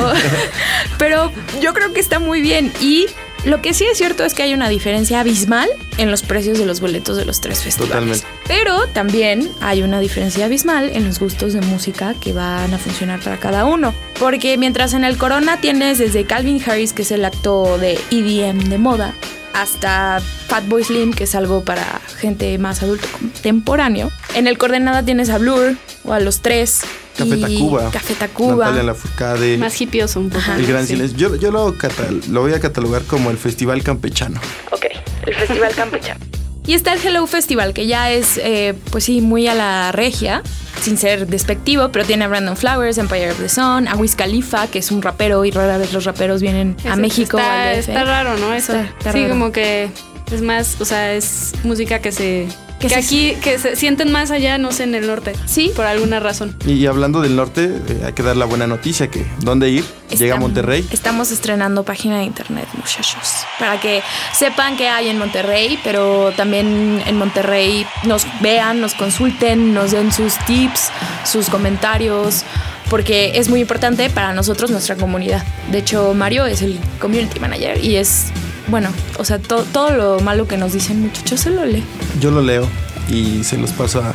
pero 0.97 1.31
yo 1.61 1.73
creo 1.73 1.93
que 1.93 1.99
está 1.99 2.19
muy 2.19 2.41
bien. 2.41 2.71
Y 2.81 3.07
lo 3.45 3.61
que 3.61 3.73
sí 3.73 3.85
es 3.85 3.97
cierto 3.97 4.23
es 4.25 4.33
que 4.33 4.43
hay 4.43 4.53
una 4.53 4.69
diferencia 4.69 5.19
abismal 5.19 5.69
en 5.97 6.11
los 6.11 6.23
precios 6.23 6.57
de 6.57 6.65
los 6.65 6.81
boletos 6.81 7.17
de 7.17 7.25
los 7.25 7.41
tres 7.41 7.63
festivales. 7.63 8.21
Totalmente. 8.21 8.27
Pero 8.47 8.87
también 8.87 9.49
hay 9.61 9.81
una 9.81 9.99
diferencia 9.99 10.45
abismal 10.45 10.89
en 10.93 11.05
los 11.05 11.19
gustos 11.19 11.53
de 11.53 11.61
música 11.61 12.15
que 12.19 12.33
van 12.33 12.73
a 12.73 12.77
funcionar 12.77 13.19
para 13.19 13.37
cada 13.37 13.65
uno. 13.65 13.93
Porque 14.19 14.57
mientras 14.57 14.93
en 14.93 15.03
el 15.03 15.17
Corona 15.17 15.61
tienes 15.61 15.97
desde 15.97 16.25
Calvin 16.25 16.61
Harris, 16.65 16.93
que 16.93 17.03
es 17.03 17.11
el 17.11 17.23
acto 17.23 17.77
de 17.77 17.99
EDM 18.11 18.69
de 18.69 18.77
moda, 18.77 19.13
hasta 19.53 20.21
Fatboy 20.47 20.83
Slim, 20.83 21.13
que 21.13 21.23
es 21.25 21.35
algo 21.35 21.63
para 21.63 22.01
gente 22.17 22.57
más 22.57 22.83
adulto 22.83 23.07
contemporáneo. 23.11 24.11
En 24.35 24.47
el 24.47 24.57
Coordenada 24.57 25.03
tienes 25.03 25.29
a 25.29 25.37
Blur 25.37 25.75
o 26.03 26.13
a 26.13 26.19
los 26.19 26.41
tres. 26.41 26.81
Café 27.19 27.37
Tacuba. 27.37 27.91
Café 27.91 28.13
Tacuba. 28.15 28.65
Natalia 28.65 28.83
Lafourcade. 28.83 29.57
Más 29.57 29.79
hipioso 29.81 30.19
un 30.19 30.29
poco. 30.29 30.39
Ajá. 30.41 30.55
El 30.57 30.65
Gran 30.65 30.81
Sí. 30.87 30.93
Silencio. 30.93 31.17
Yo, 31.17 31.35
yo 31.35 31.51
lo, 31.51 31.77
catal- 31.77 32.21
lo 32.29 32.41
voy 32.41 32.53
a 32.53 32.59
catalogar 32.59 33.03
como 33.03 33.29
el 33.31 33.37
Festival 33.37 33.83
Campechano. 33.83 34.39
Ok, 34.71 34.85
el 35.27 35.35
Festival 35.35 35.73
Campechano. 35.75 36.19
Y 36.65 36.73
está 36.75 36.93
el 36.93 37.03
Hello 37.03 37.25
Festival, 37.25 37.73
que 37.73 37.87
ya 37.87 38.11
es, 38.11 38.37
eh, 38.37 38.75
pues 38.91 39.03
sí, 39.05 39.21
muy 39.21 39.47
a 39.47 39.55
la 39.55 39.91
regia, 39.91 40.43
sin 40.81 40.99
ser 40.99 41.25
despectivo, 41.25 41.89
pero 41.91 42.05
tiene 42.05 42.25
a 42.25 42.27
Brandon 42.27 42.55
Flowers, 42.55 42.99
Empire 42.99 43.31
of 43.31 43.39
the 43.39 43.49
Sun, 43.49 43.87
a 43.87 43.95
Wiz 43.95 44.15
Khalifa, 44.15 44.67
que 44.67 44.77
es 44.77 44.91
un 44.91 45.01
rapero 45.01 45.43
y 45.45 45.49
rara 45.51 45.79
vez 45.79 45.93
los 45.93 46.05
raperos 46.05 46.41
vienen 46.43 46.75
a 46.87 46.95
México. 46.95 47.37
o 47.37 47.39
Está, 47.39 47.73
está 47.73 48.03
raro, 48.03 48.37
¿no? 48.37 48.53
Eso. 48.53 48.73
Está- 48.73 48.85
está 48.99 49.11
sí, 49.13 49.21
raro. 49.23 49.29
como 49.33 49.51
que 49.51 49.89
es 50.31 50.41
más, 50.43 50.77
o 50.79 50.85
sea, 50.85 51.13
es 51.13 51.53
música 51.63 51.99
que 51.99 52.11
se. 52.11 52.47
Que 52.79 52.87
Que, 52.87 52.95
aquí, 52.95 53.35
que 53.43 53.59
se 53.59 53.75
sienten 53.75 54.11
más 54.11 54.31
allá, 54.31 54.57
no 54.57 54.71
sé, 54.71 54.83
en 54.83 54.95
el 54.95 55.05
norte. 55.07 55.33
Sí. 55.45 55.71
Por 55.75 55.85
alguna 55.85 56.19
razón. 56.19 56.55
Y, 56.65 56.73
y 56.73 56.87
hablando 56.87 57.21
del 57.21 57.35
norte, 57.35 57.65
eh, 57.65 58.01
hay 58.05 58.13
que 58.13 58.23
dar 58.23 58.37
la 58.37 58.45
buena 58.45 58.67
noticia 58.67 59.09
que 59.09 59.25
dónde 59.39 59.69
ir. 59.69 59.85
Llega 60.09 60.35
a 60.35 60.39
Monterrey. 60.39 60.87
Estamos 60.91 61.31
estrenando 61.31 61.83
página 61.83 62.19
de 62.19 62.23
internet, 62.23 62.67
muchachos. 62.73 63.45
Para 63.59 63.79
que 63.79 64.01
sepan 64.33 64.75
qué 64.75 64.87
hay 64.87 65.09
en 65.09 65.19
Monterrey, 65.19 65.77
pero 65.83 66.31
también 66.35 67.01
en 67.05 67.17
Monterrey 67.17 67.85
nos 68.05 68.25
vean, 68.41 68.81
nos 68.81 68.95
consulten, 68.95 69.73
nos 69.73 69.91
den 69.91 70.11
sus 70.11 70.33
tips, 70.45 70.89
sus 71.25 71.49
comentarios, 71.49 72.43
porque 72.89 73.33
es 73.35 73.49
muy 73.49 73.61
importante 73.61 74.09
para 74.09 74.33
nosotros, 74.33 74.71
nuestra 74.71 74.95
comunidad. 74.95 75.43
De 75.71 75.77
hecho, 75.77 76.13
Mario 76.15 76.45
es 76.47 76.61
el 76.63 76.79
community 76.99 77.39
manager 77.39 77.83
y 77.83 77.97
es, 77.97 78.31
bueno, 78.69 78.89
o 79.17 79.25
sea, 79.25 79.39
to- 79.39 79.63
todo 79.71 79.91
lo 79.91 80.19
malo 80.21 80.47
que 80.47 80.57
nos 80.57 80.73
dicen, 80.73 81.01
muchachos, 81.01 81.41
se 81.41 81.49
lo 81.49 81.65
lee. 81.65 81.83
Yo 82.19 82.31
lo 82.31 82.41
leo 82.41 82.67
y 83.09 83.43
se 83.43 83.57
los 83.57 83.71
paso 83.71 84.01
a, 84.01 84.13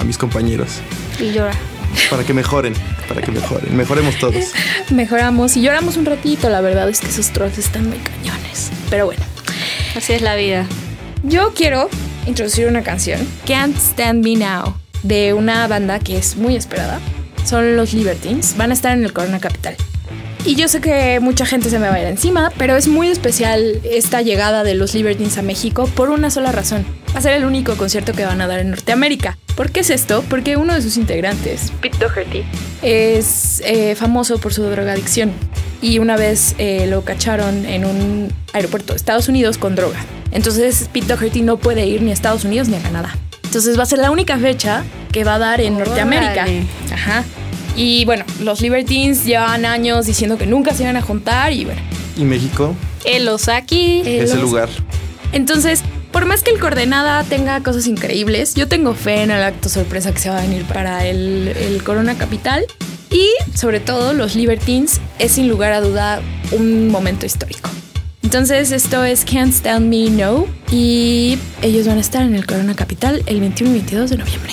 a 0.00 0.04
mis 0.04 0.18
compañeros 0.18 0.68
Y 1.20 1.32
llora. 1.32 1.52
para 2.10 2.24
que 2.24 2.34
mejoren, 2.34 2.74
para 3.08 3.22
que 3.22 3.30
mejoren. 3.30 3.76
Mejoremos 3.76 4.16
todos. 4.18 4.44
Mejoramos 4.90 5.56
y 5.56 5.62
lloramos 5.62 5.96
un 5.96 6.06
ratito, 6.06 6.48
la 6.50 6.60
verdad 6.60 6.88
es 6.88 7.00
que 7.00 7.08
esos 7.08 7.30
trolls 7.30 7.58
están 7.58 7.88
muy 7.88 7.98
cañones. 7.98 8.70
Pero 8.90 9.06
bueno. 9.06 9.22
Así 9.96 10.12
es 10.12 10.22
la 10.22 10.34
vida. 10.34 10.66
Yo 11.22 11.52
quiero 11.54 11.88
introducir 12.26 12.66
una 12.66 12.82
canción, 12.82 13.20
Can't 13.46 13.76
Stand 13.76 14.24
Me 14.24 14.34
Now, 14.36 14.74
de 15.04 15.32
una 15.34 15.66
banda 15.68 15.98
que 16.00 16.18
es 16.18 16.36
muy 16.36 16.56
esperada. 16.56 17.00
Son 17.46 17.76
los 17.76 17.92
Libertines. 17.94 18.56
Van 18.56 18.70
a 18.70 18.74
estar 18.74 18.96
en 18.96 19.04
el 19.04 19.12
Corona 19.12 19.38
Capital. 19.38 19.76
Y 20.46 20.56
yo 20.56 20.68
sé 20.68 20.82
que 20.82 21.20
mucha 21.20 21.46
gente 21.46 21.70
se 21.70 21.78
me 21.78 21.88
va 21.88 21.94
a 21.94 22.00
ir 22.00 22.06
encima, 22.06 22.52
pero 22.58 22.76
es 22.76 22.86
muy 22.86 23.08
especial 23.08 23.80
esta 23.82 24.20
llegada 24.20 24.62
de 24.62 24.74
los 24.74 24.94
Libertines 24.94 25.38
a 25.38 25.42
México 25.42 25.88
por 25.94 26.10
una 26.10 26.30
sola 26.30 26.52
razón. 26.52 26.84
Va 27.14 27.18
a 27.20 27.22
ser 27.22 27.32
el 27.32 27.46
único 27.46 27.76
concierto 27.76 28.12
que 28.12 28.26
van 28.26 28.42
a 28.42 28.46
dar 28.46 28.58
en 28.60 28.68
Norteamérica. 28.68 29.38
¿Por 29.56 29.70
qué 29.70 29.80
es 29.80 29.88
esto? 29.88 30.22
Porque 30.28 30.58
uno 30.58 30.74
de 30.74 30.82
sus 30.82 30.98
integrantes, 30.98 31.72
Pete 31.80 31.96
Doherty, 31.98 32.44
es 32.82 33.62
eh, 33.64 33.94
famoso 33.94 34.38
por 34.38 34.52
su 34.52 34.64
drogadicción. 34.64 35.32
Y 35.80 35.98
una 35.98 36.16
vez 36.18 36.54
eh, 36.58 36.86
lo 36.88 37.04
cacharon 37.04 37.64
en 37.64 37.86
un 37.86 38.30
aeropuerto 38.52 38.92
de 38.92 38.98
Estados 38.98 39.30
Unidos 39.30 39.56
con 39.56 39.74
droga. 39.74 39.98
Entonces 40.30 40.90
Pete 40.92 41.06
Doherty 41.06 41.40
no 41.40 41.56
puede 41.56 41.86
ir 41.86 42.02
ni 42.02 42.10
a 42.10 42.12
Estados 42.12 42.44
Unidos 42.44 42.68
ni 42.68 42.76
a 42.76 42.80
Canadá. 42.80 43.16
Entonces 43.44 43.78
va 43.78 43.84
a 43.84 43.86
ser 43.86 44.00
la 44.00 44.10
única 44.10 44.36
fecha 44.36 44.84
que 45.10 45.24
va 45.24 45.36
a 45.36 45.38
dar 45.38 45.60
en. 45.62 45.78
Norteamérica. 45.78 46.44
Ajá. 46.92 47.24
Y 47.76 48.04
bueno, 48.04 48.24
los 48.40 48.60
Libertines 48.60 49.24
llevan 49.24 49.64
años 49.64 50.06
diciendo 50.06 50.38
que 50.38 50.46
nunca 50.46 50.74
se 50.74 50.84
iban 50.84 50.96
a 50.96 51.02
juntar 51.02 51.52
y 51.52 51.64
bueno. 51.64 51.80
Y 52.16 52.22
México 52.24 52.74
El 53.04 53.26
Osaki. 53.28 54.02
es 54.04 54.30
el 54.30 54.40
los- 54.40 54.50
lugar. 54.50 54.68
Entonces, 55.32 55.82
por 56.12 56.26
más 56.26 56.42
que 56.44 56.50
el 56.52 56.60
Coordenada 56.60 57.24
tenga 57.24 57.60
cosas 57.62 57.88
increíbles, 57.88 58.54
yo 58.54 58.68
tengo 58.68 58.94
fe 58.94 59.22
en 59.22 59.32
el 59.32 59.42
acto 59.42 59.68
sorpresa 59.68 60.12
que 60.12 60.20
se 60.20 60.30
va 60.30 60.38
a 60.38 60.42
venir 60.42 60.62
para 60.64 61.04
el, 61.06 61.48
el 61.48 61.82
Corona 61.82 62.16
Capital. 62.16 62.64
Y 63.10 63.28
sobre 63.56 63.80
todo, 63.80 64.12
los 64.12 64.34
Libertines 64.36 65.00
es 65.18 65.32
sin 65.32 65.48
lugar 65.48 65.72
a 65.72 65.80
duda 65.80 66.20
un 66.52 66.88
momento 66.88 67.26
histórico. 67.26 67.68
Entonces, 68.22 68.70
esto 68.72 69.04
es 69.04 69.24
Can't 69.24 69.52
Stand 69.52 69.86
Me 69.88 70.10
No. 70.10 70.46
Y 70.70 71.38
ellos 71.62 71.86
van 71.86 71.98
a 71.98 72.00
estar 72.00 72.22
en 72.22 72.34
el 72.36 72.46
Corona 72.46 72.74
Capital 72.74 73.22
el 73.26 73.40
21 73.40 73.70
y 73.70 73.78
22 73.78 74.10
de 74.10 74.16
noviembre. 74.18 74.52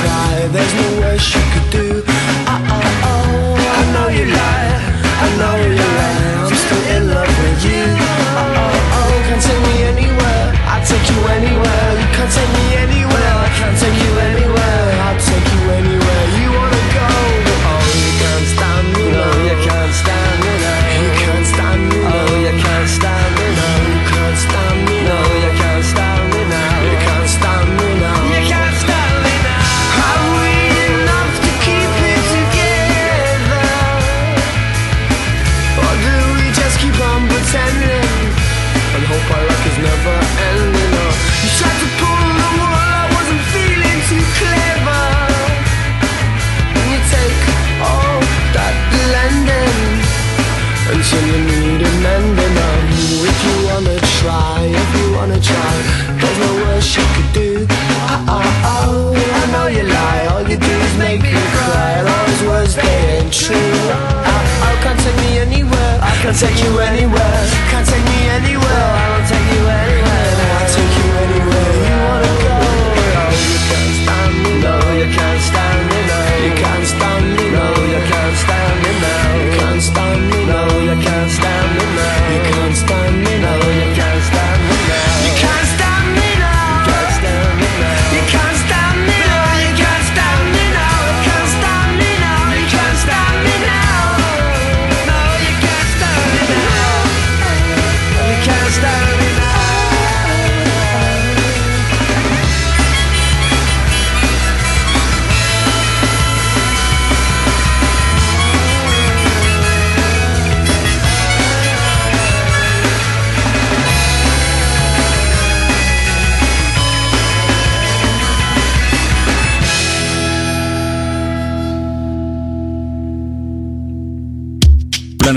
try. 0.00 0.48
There's 0.48 0.74
no 0.74 1.00
worse 1.00 1.34
you 1.34 1.42
could 1.52 1.69
descending 37.50 38.30
and 38.94 39.04
hope 39.06 39.36
I 39.36 39.49
take 66.32 66.62
you 66.62 66.78
anywhere. 66.78 67.69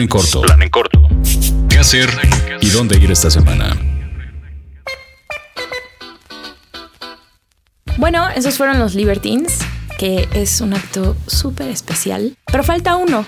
En 0.03 0.09
corto. 0.09 0.41
Plan 0.41 0.61
en 0.61 0.69
corto. 0.69 1.07
¿Qué 1.69 1.79
hacer 1.79 2.09
y 2.61 2.69
dónde 2.69 2.97
ir 2.97 3.09
esta 3.09 3.31
semana? 3.31 3.75
Bueno, 7.97 8.27
esos 8.35 8.57
fueron 8.57 8.79
los 8.79 8.95
Libertines, 8.95 9.59
que 9.97 10.27
es 10.33 10.59
un 10.59 10.73
acto 10.73 11.15
súper 11.27 11.69
especial. 11.69 12.35
Pero 12.47 12.63
falta 12.63 12.97
uno. 12.97 13.25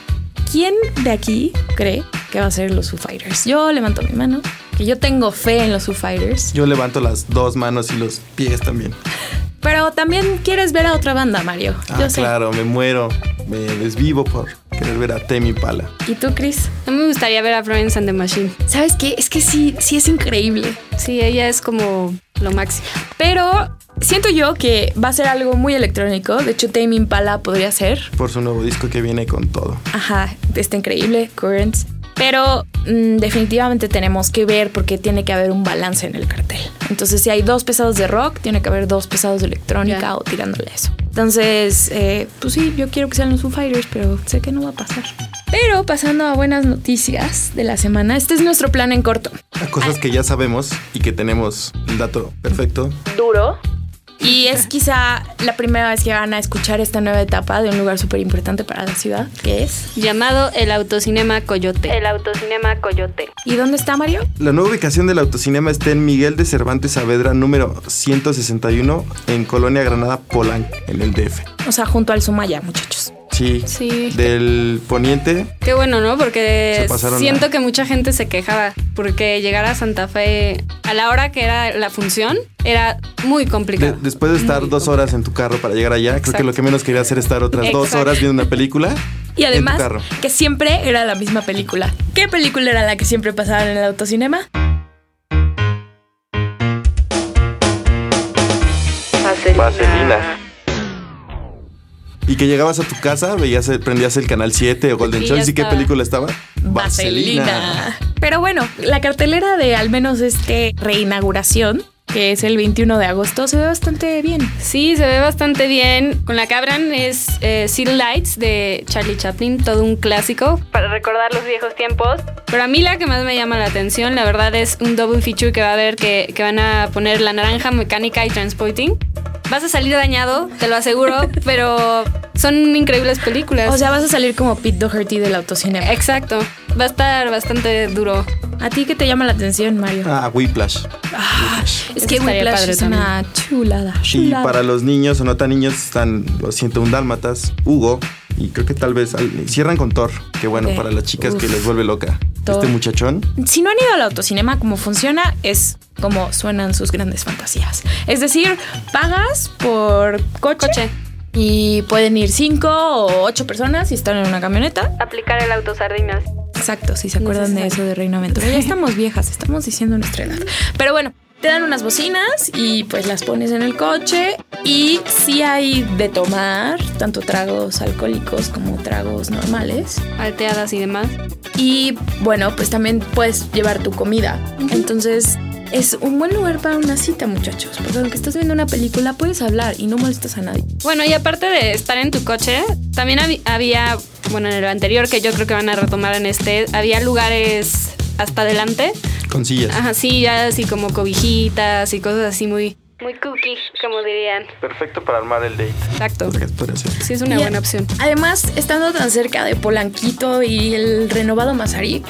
¿Quién 0.52 0.74
de 1.04 1.12
aquí 1.12 1.54
cree 1.76 2.04
que 2.32 2.42
va 2.42 2.48
a 2.48 2.52
ser 2.52 2.72
los 2.72 2.92
Foo 2.92 3.00
Fighters? 3.00 3.46
Yo 3.46 3.72
levanto 3.72 4.02
mi 4.02 4.12
mano, 4.12 4.42
que 4.78 4.86
yo 4.86 5.00
tengo 5.00 5.32
fe 5.32 5.64
en 5.64 5.72
los 5.72 5.86
Foo 5.86 5.96
Fighters. 5.96 6.52
Yo 6.52 6.66
levanto 6.66 7.00
las 7.00 7.30
dos 7.30 7.56
manos 7.56 7.90
y 7.92 7.98
los 7.98 8.20
pies 8.36 8.60
también. 8.60 8.94
Pero 9.66 9.90
también 9.90 10.38
quieres 10.44 10.74
ver 10.74 10.86
a 10.86 10.94
otra 10.94 11.16
banda, 11.16 11.42
Mario. 11.42 11.74
Ah, 11.90 11.98
yo 12.02 12.10
sé. 12.12 12.22
claro, 12.22 12.54
me 12.54 12.64
muero. 12.64 13.10
Me 13.48 13.58
desvivo 13.58 14.24
por 14.24 14.46
querer 14.70 14.96
ver 15.00 15.12
a 15.12 15.20
Temi 15.20 15.54
Pala. 15.54 15.90
¿Y 16.08 16.14
tú, 16.14 16.36
Chris? 16.36 16.70
A 16.86 16.92
mí 16.92 16.98
me 16.98 17.08
gustaría 17.08 17.42
ver 17.42 17.56
a 17.56 17.64
Florence 17.64 17.98
and 17.98 18.08
the 18.08 18.14
Machine. 18.14 18.52
¿Sabes 18.68 18.96
qué? 18.96 19.16
Es 19.18 19.28
que 19.28 19.42
sí, 19.42 19.76
sí 19.80 19.98
es 19.98 20.08
increíble. 20.08 20.78
Sí, 20.98 21.20
ella 21.20 21.50
es 21.50 21.62
como 21.62 22.14
lo 22.42 22.52
máximo. 22.52 22.88
Pero 23.18 23.76
siento 24.02 24.30
yo 24.30 24.54
que 24.54 24.94
va 25.04 25.08
a 25.08 25.14
ser 25.14 25.28
algo 25.28 25.54
muy 25.54 25.74
electrónico. 25.74 26.36
De 26.38 26.52
hecho, 26.52 26.70
Tame 26.70 26.96
Impala 26.96 27.40
podría 27.40 27.72
ser. 27.72 28.00
Por 28.18 28.30
su 28.30 28.42
nuevo 28.42 28.62
disco 28.62 28.88
que 28.88 29.02
viene 29.02 29.26
con 29.26 29.48
todo. 29.48 29.78
Ajá, 29.94 30.32
está 30.54 30.78
increíble, 30.78 31.32
Currents. 31.34 31.88
Pero 32.14 32.68
mm, 32.86 33.18
definitivamente 33.18 33.88
tenemos 33.88 34.30
que 34.30 34.46
ver 34.46 34.72
porque 34.72 34.98
tiene 34.98 35.24
que 35.24 35.34
haber 35.34 35.52
un 35.52 35.64
balance 35.64 36.06
en 36.06 36.16
el 36.16 36.28
cartel. 36.28 36.60
Entonces, 36.90 37.22
si 37.22 37.30
hay 37.30 37.42
dos 37.42 37.64
pesados 37.64 37.96
de 37.96 38.08
rock, 38.08 38.40
tiene 38.40 38.62
que 38.62 38.70
haber 38.70 38.88
dos 38.88 39.08
pesados 39.08 39.42
de 39.42 39.48
electrónica 39.48 40.16
o 40.16 40.22
tirándole 40.22 40.70
a 40.72 40.76
eso. 40.76 40.92
Entonces, 41.00 41.90
eh, 41.92 42.28
pues 42.40 42.54
sí, 42.54 42.74
yo 42.78 42.90
quiero 42.90 43.10
que 43.10 43.16
sean 43.16 43.30
los 43.32 43.42
Foo 43.42 43.50
Fighters, 43.50 43.88
pero 43.92 44.20
sé 44.26 44.42
que 44.42 44.52
no 44.52 44.64
va 44.64 44.70
a 44.70 44.74
pasar. 44.74 45.04
Pero 45.50 45.86
pasando 45.86 46.26
a 46.26 46.34
buenas 46.34 46.66
noticias 46.66 47.56
de 47.56 47.64
la 47.64 47.78
semana, 47.78 48.18
este 48.18 48.34
es 48.34 48.42
nuestro 48.42 48.70
plan 48.70 48.92
en 48.92 49.02
corto. 49.02 49.32
A 49.52 49.68
cosas 49.68 49.98
que 49.98 50.12
ya 50.12 50.24
sabemos 50.24 50.72
y 50.94 51.00
que 51.00 51.14
tenemos 51.14 51.72
el 51.88 51.98
dato 51.98 52.34
perfecto. 52.42 52.90
Duro. 53.16 53.58
Y 54.20 54.48
es 54.48 54.68
quizá 54.68 55.24
la 55.44 55.56
primera 55.56 55.90
vez 55.90 56.04
que 56.04 56.12
van 56.12 56.34
a 56.34 56.40
escuchar 56.40 56.82
esta 56.82 57.02
nueva 57.02 57.22
etapa 57.22 57.62
de 57.62 57.70
un 57.70 57.78
lugar 57.78 58.00
súper 58.00 58.20
importante 58.20 58.64
para 58.64 58.86
la 58.86 58.96
ciudad, 58.96 59.28
que 59.44 59.64
es... 59.64 59.96
Llamado 59.96 60.52
el 60.56 60.72
Autocinema 60.72 61.42
Coyote. 61.42 61.96
El 61.96 62.06
Autocinema 62.06 62.76
Coyote. 62.78 63.30
¿Y 63.46 63.56
dónde 63.56 63.78
está 63.78 63.98
Mario? 63.98 64.22
La 64.40 64.52
nueva 64.52 64.70
ubicación 64.70 65.08
del 65.08 65.20
autocinema 65.20 65.72
está 65.72 65.92
en 65.92 66.06
Miguel 66.06 66.36
de 66.36 66.46
Cervantes 66.46 66.94
Saavedra, 66.94 67.34
número 67.34 67.82
161, 67.88 69.06
en 69.28 69.46
Colonia 69.46 69.84
Granada, 69.84 70.20
Polanco, 70.20 70.76
en 70.88 71.02
el 71.02 71.14
DF. 71.14 71.42
O 71.68 71.72
sea, 71.72 71.86
junto 71.86 72.14
al 72.14 72.22
Sumaya, 72.22 72.62
muchachos. 72.62 73.15
Sí. 73.36 73.64
Sí. 73.66 74.12
Del 74.16 74.80
poniente. 74.88 75.46
Qué 75.60 75.74
bueno, 75.74 76.00
¿no? 76.00 76.18
Porque 76.18 76.88
siento 77.18 77.50
que 77.50 77.60
mucha 77.60 77.86
gente 77.86 78.14
se 78.14 78.28
quejaba 78.30 78.74
porque 78.96 79.42
llegar 79.42 79.66
a 79.66 79.76
Santa 79.76 80.08
Fe 80.08 80.64
a 80.84 80.94
la 80.94 81.10
hora 81.10 81.34
que 81.34 81.44
era 81.44 81.74
la 81.76 81.90
función 81.90 82.38
era 82.64 82.98
muy 83.26 83.44
de- 83.44 83.52
complicado. 83.52 83.98
después 84.02 84.32
de 84.32 84.38
estar 84.38 84.62
Muy 84.62 84.70
dos 84.70 84.88
horas 84.88 85.14
en 85.14 85.24
tu 85.24 85.34
carro 85.34 85.58
para 85.58 85.74
llegar 85.74 85.92
allá, 85.92 86.12
creo 86.12 86.22
que 86.24 86.30
Exacto. 86.30 86.44
lo 86.46 86.54
que 86.54 86.62
menos 86.62 86.84
quería 86.86 87.02
hacer 87.02 87.18
es 87.18 87.26
estar 87.26 87.44
otras 87.44 87.70
dos 87.74 87.88
Exacto. 87.88 88.02
horas 88.02 88.20
viendo 88.22 88.42
una 88.42 88.50
película. 88.50 88.96
Y 89.36 89.42
en 89.44 89.48
tu 89.48 89.54
además, 89.54 89.78
carro. 89.80 90.02
que 90.22 90.30
siempre 90.30 90.88
era 90.88 91.04
la 91.04 91.16
misma 91.16 91.42
película. 91.42 91.94
¿Qué 92.14 92.30
película 92.30 92.72
era 92.72 92.86
la 92.86 92.96
que 92.96 93.04
siempre 93.04 93.34
pasaba 93.34 93.70
en 93.70 93.78
el 93.78 93.84
autocinema? 93.84 94.48
Vaselina. 99.58 100.38
Y 102.28 102.38
que 102.38 102.48
llegabas 102.48 102.80
a 102.80 102.84
tu 102.84 102.96
casa, 103.02 103.36
veías, 103.36 103.70
prendías 103.84 104.18
el 104.18 104.28
canal 104.28 104.52
7 104.52 104.94
o 104.94 104.98
Golden 104.98 105.24
Y 105.24 105.28
Choice. 105.28 105.52
¿Y 105.52 105.54
qué 105.54 105.62
estaba. 105.62 105.76
película 105.76 106.04
estaba? 106.04 106.28
Pero 108.20 108.40
bueno, 108.40 108.68
la 108.80 109.02
cartelera 109.02 109.58
de 109.58 109.76
al 109.76 109.92
menos 109.92 110.22
este 110.22 110.74
reinauguración, 110.78 111.84
que 112.08 112.32
es 112.32 112.44
el 112.44 112.58
21 112.58 112.98
de 112.98 113.06
agosto, 113.06 113.48
se 113.48 113.58
ve 113.58 113.66
bastante 113.66 114.22
bien. 114.24 114.42
Sí, 114.60 114.96
se 114.96 115.06
ve 115.06 115.20
bastante 115.20 115.68
bien. 115.68 116.20
Con 116.26 116.36
la 116.36 116.48
que 116.48 116.56
abran 116.56 116.94
es 116.94 117.28
eh, 117.42 117.68
City 117.68 117.94
Lights 117.94 118.40
de 118.40 118.84
Charlie 118.88 119.18
Chaplin, 119.18 119.64
todo 119.64 119.84
un 119.84 119.96
clásico 119.96 120.60
para 120.72 120.88
recordar 120.88 121.32
los 121.34 121.46
viejos 121.46 121.76
tiempos. 121.76 122.22
Pero 122.48 122.64
a 122.64 122.68
mí 122.68 122.82
la 122.82 122.98
que 122.98 123.06
más 123.06 123.24
me 123.24 123.36
llama 123.36 123.60
la 123.60 123.66
atención, 123.66 124.16
la 124.16 124.26
verdad, 124.26 124.56
es 124.56 124.78
un 124.82 124.96
double 124.96 125.22
feature 125.22 125.52
que 125.52 125.62
va 125.62 125.70
a 125.70 125.74
haber 125.74 125.96
que, 125.96 126.32
que 126.34 126.42
van 126.42 126.58
a 126.58 126.90
poner 126.92 127.22
La 127.22 127.34
Naranja 127.34 127.70
Mecánica 127.70 128.26
y 128.26 128.30
Transporting. 128.30 128.98
Vas 129.50 129.64
a 129.64 129.70
salir 129.70 129.94
dañado, 129.94 130.50
te 130.60 130.68
lo 130.68 130.76
aseguro, 130.76 131.30
pero 131.46 132.04
son 132.36 132.76
increíbles 132.76 133.20
películas. 133.20 133.74
O 133.74 133.78
sea, 133.78 133.92
vas 133.92 134.04
a 134.04 134.08
salir 134.08 134.36
como 134.36 134.56
Pete 134.56 134.78
Doherty 134.80 135.20
del 135.20 135.36
autocinema. 135.36 135.92
exacto. 135.92 136.40
Va 136.80 136.84
a 136.84 136.88
estar 136.88 137.30
bastante 137.32 137.88
duro. 137.88 138.26
¿A 138.60 138.70
ti 138.70 138.86
qué 138.86 138.96
te 138.96 139.08
llama 139.08 139.26
la 139.26 139.32
atención, 139.34 139.78
Mario? 139.78 140.04
Ah, 140.08 140.30
Whiplash. 140.34 140.80
es 141.96 142.06
que 142.08 142.16
Eso 142.16 142.26
Whiplash 142.26 142.68
es 142.70 142.82
una 142.82 143.24
chulada, 143.34 143.94
Y 144.04 144.08
chulada. 144.08 144.44
para 144.44 144.64
los 144.64 144.82
niños 144.84 145.22
o 145.22 145.24
no 145.24 145.38
tan 145.38 145.50
niños 145.52 145.74
están 145.74 146.26
los 146.42 146.56
101 146.56 146.92
Dálmatas, 146.92 147.54
Hugo, 147.64 148.00
Y 148.38 148.50
creo 148.50 148.66
que 148.66 148.74
tal 148.74 148.94
vez 148.94 149.16
al- 149.16 149.48
cierran 149.48 149.78
con 149.78 149.92
Thor. 149.92 150.12
Que 150.40 150.48
bueno, 150.48 150.70
para 150.76 150.92
las 150.92 151.04
chicas 151.06 151.36
que 151.36 151.46
Uf. 151.46 151.52
les 151.52 151.64
vuelve 151.64 151.84
loca. 151.84 152.20
Thor. 152.44 152.56
Este 152.56 152.68
muchachón. 152.68 153.26
Si 153.46 153.62
no 153.62 153.70
han 153.70 153.78
ido 153.82 153.94
al 153.94 154.02
autocinema, 154.02 154.60
como 154.60 154.78
funciona 154.78 155.36
es 155.44 155.78
como 156.02 156.32
suenan 156.34 156.74
sus 156.74 156.92
grandes 156.92 157.24
fantasías. 157.24 157.84
Es 158.08 158.20
decir, 158.20 158.58
pagas 158.92 159.50
por 159.58 160.22
coche, 160.42 160.68
Coche. 160.68 160.90
y 161.34 161.82
pueden 161.84 162.18
ir 162.18 162.30
cinco 162.30 162.68
o 162.70 163.24
ocho 163.24 163.48
personas 163.48 163.92
y 163.92 163.96
están 163.96 164.18
en 164.18 164.28
una 164.28 164.42
camioneta. 164.42 164.92
Aplicar 165.00 165.42
el 165.42 165.52
auto 165.52 165.74
sardinas. 165.74 166.24
Exacto, 166.56 166.96
si 166.96 167.10
se 167.10 167.20
acuerdan 167.20 167.56
de 167.56 167.68
eso 167.68 167.84
de 167.84 167.96
Reino 167.96 168.18
Aventura. 168.18 168.48
Ya 168.48 168.58
estamos 168.58 168.96
viejas, 168.96 169.30
estamos 169.32 169.66
diciendo 169.66 169.98
nuestra 169.98 170.26
edad. 170.26 170.40
Pero 170.78 170.92
bueno, 170.94 171.14
te 171.42 171.48
dan 171.48 171.64
unas 171.64 171.84
bocinas 171.84 172.52
y 172.54 172.84
pues 172.86 173.06
las 173.08 173.24
pones 173.24 173.52
en 173.52 173.62
el 173.62 173.76
coche 173.78 174.36
y 174.66 175.00
sí 175.06 175.44
hay 175.44 175.84
de 175.98 176.10
tomar, 176.10 176.84
tanto 176.98 177.22
tragos 177.22 177.82
alcohólicos 177.82 178.50
como 178.50 178.76
tragos 178.78 179.30
normales. 179.30 180.02
Alteadas 180.18 180.74
y 180.74 180.80
demás. 180.80 181.08
Y 181.56 181.96
bueno, 182.22 182.54
pues 182.56 182.72
también 182.72 183.00
puedes 183.00 183.52
llevar 183.52 183.82
tu 183.82 183.92
comida. 183.92 184.44
Entonces 184.72 185.38
es 185.72 185.98
un 186.02 186.18
buen 186.18 186.34
lugar 186.34 186.60
para 186.60 186.78
una 186.78 186.98
cita, 186.98 187.28
muchachos. 187.28 187.78
Porque 187.78 188.00
aunque 188.00 188.16
estás 188.16 188.34
viendo 188.34 188.54
una 188.54 188.66
película, 188.66 189.14
puedes 189.14 189.42
hablar 189.44 189.76
y 189.78 189.86
no 189.86 189.98
molestas 189.98 190.38
a 190.38 190.42
nadie. 190.42 190.64
Bueno, 190.84 191.06
y 191.06 191.14
aparte 191.14 191.46
de 191.46 191.72
estar 191.72 191.98
en 191.98 192.10
tu 192.10 192.24
coche, 192.24 192.64
también 192.96 193.20
había, 193.46 193.98
bueno, 194.32 194.50
en 194.50 194.56
el 194.56 194.66
anterior 194.66 195.08
que 195.08 195.22
yo 195.22 195.32
creo 195.32 195.46
que 195.46 195.54
van 195.54 195.70
a 195.70 195.76
retomar 195.76 196.16
en 196.16 196.26
este, 196.26 196.66
había 196.74 197.00
lugares 197.02 197.90
hasta 198.18 198.42
adelante. 198.42 198.94
Con 199.30 199.46
sillas. 199.46 199.76
Ajá, 199.76 199.94
sillas 199.94 200.58
y 200.58 200.66
como 200.66 200.92
cobijitas 200.92 201.94
y 201.94 202.00
cosas 202.00 202.34
así 202.34 202.48
muy... 202.48 202.78
Muy 203.02 203.14
cookie, 203.16 203.58
como 203.82 204.02
dirían. 204.02 204.44
Perfecto 204.62 205.04
para 205.04 205.18
armar 205.18 205.44
el 205.44 205.58
date. 205.58 205.74
Exacto. 205.92 206.32
Sí, 207.02 207.14
es 207.14 207.22
una 207.22 207.36
Y- 207.36 207.40
buena 207.40 207.60
opción. 207.60 207.86
Además, 208.00 208.46
estando 208.56 208.94
tan 208.94 209.12
cerca 209.12 209.44
de 209.44 209.56
Polanquito 209.56 210.42
y 210.42 210.74
el 210.76 211.10
renovado 211.10 211.54
Mazarik, 211.54 212.06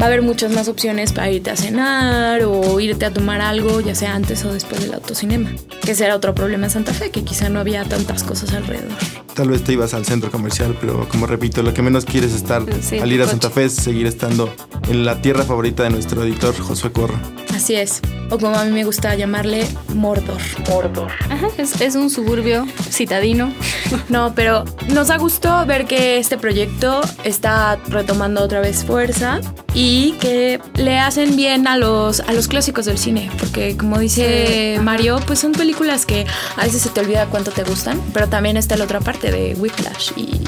va 0.00 0.04
a 0.04 0.06
haber 0.06 0.22
muchas 0.22 0.50
más 0.50 0.66
opciones 0.68 1.12
para 1.12 1.30
irte 1.30 1.50
a 1.50 1.56
cenar 1.56 2.42
o 2.44 2.80
irte 2.80 3.04
a 3.04 3.10
tomar 3.12 3.42
algo, 3.42 3.80
ya 3.82 3.94
sea 3.94 4.14
antes 4.14 4.44
o 4.46 4.52
después 4.52 4.80
del 4.80 4.94
autocinema. 4.94 5.50
Que 5.84 5.94
será 5.94 6.16
otro 6.16 6.34
problema 6.34 6.64
en 6.66 6.70
Santa 6.70 6.94
Fe, 6.94 7.10
que 7.10 7.22
quizá 7.22 7.50
no 7.50 7.60
había 7.60 7.84
tantas 7.84 8.24
cosas 8.24 8.52
alrededor. 8.54 8.96
Tal 9.34 9.48
vez 9.48 9.64
te 9.64 9.72
ibas 9.72 9.94
al 9.94 10.04
centro 10.04 10.30
comercial, 10.30 10.76
pero 10.80 11.08
como 11.08 11.26
repito, 11.26 11.62
lo 11.62 11.74
que 11.74 11.82
menos 11.82 12.04
quieres 12.04 12.32
estar 12.32 12.62
Sí, 12.80 12.98
al 12.98 13.10
ir 13.12 13.20
a 13.20 13.24
coche. 13.24 13.32
Santa 13.32 13.50
Fe 13.50 13.64
es 13.64 13.74
seguir 13.74 14.06
estando 14.06 14.48
en 14.88 15.04
la 15.04 15.20
tierra 15.20 15.44
favorita 15.44 15.82
de 15.82 15.90
nuestro 15.90 16.22
editor 16.22 16.56
Josué 16.56 16.92
Corro. 16.92 17.18
Así 17.54 17.74
es. 17.74 18.00
O 18.30 18.38
como 18.38 18.56
a 18.56 18.64
mí 18.64 18.70
me 18.70 18.84
gusta 18.84 19.14
llamarle, 19.14 19.66
Mordor. 19.94 20.40
Mordor. 20.68 21.10
Ajá, 21.30 21.48
es, 21.58 21.80
es 21.80 21.94
un 21.94 22.10
suburbio 22.10 22.66
citadino. 22.90 23.52
No, 24.08 24.34
pero 24.34 24.64
nos 24.92 25.08
da 25.08 25.18
gusto 25.18 25.64
ver 25.66 25.86
que 25.86 26.18
este 26.18 26.36
proyecto 26.36 27.00
está 27.22 27.76
retomando 27.88 28.42
otra 28.42 28.60
vez 28.60 28.84
fuerza 28.84 29.40
y 29.72 30.12
que 30.20 30.60
le 30.74 30.98
hacen 30.98 31.36
bien 31.36 31.66
a 31.66 31.76
los, 31.76 32.20
a 32.20 32.32
los 32.32 32.48
clásicos 32.48 32.86
del 32.86 32.98
cine, 32.98 33.30
porque 33.38 33.76
como 33.76 33.98
dice 33.98 34.78
Mario, 34.82 35.20
pues 35.26 35.38
son 35.40 35.52
películas 35.52 36.06
que 36.06 36.26
a 36.56 36.64
veces 36.64 36.82
se 36.82 36.90
te 36.90 37.00
olvida 37.00 37.26
cuánto 37.26 37.50
te 37.50 37.62
gustan, 37.64 38.00
pero 38.12 38.28
también 38.28 38.56
está 38.56 38.76
la 38.76 38.84
otra 38.84 39.00
parte 39.00 39.23
de 39.30 39.54
Whiplash 39.54 40.12
y 40.16 40.40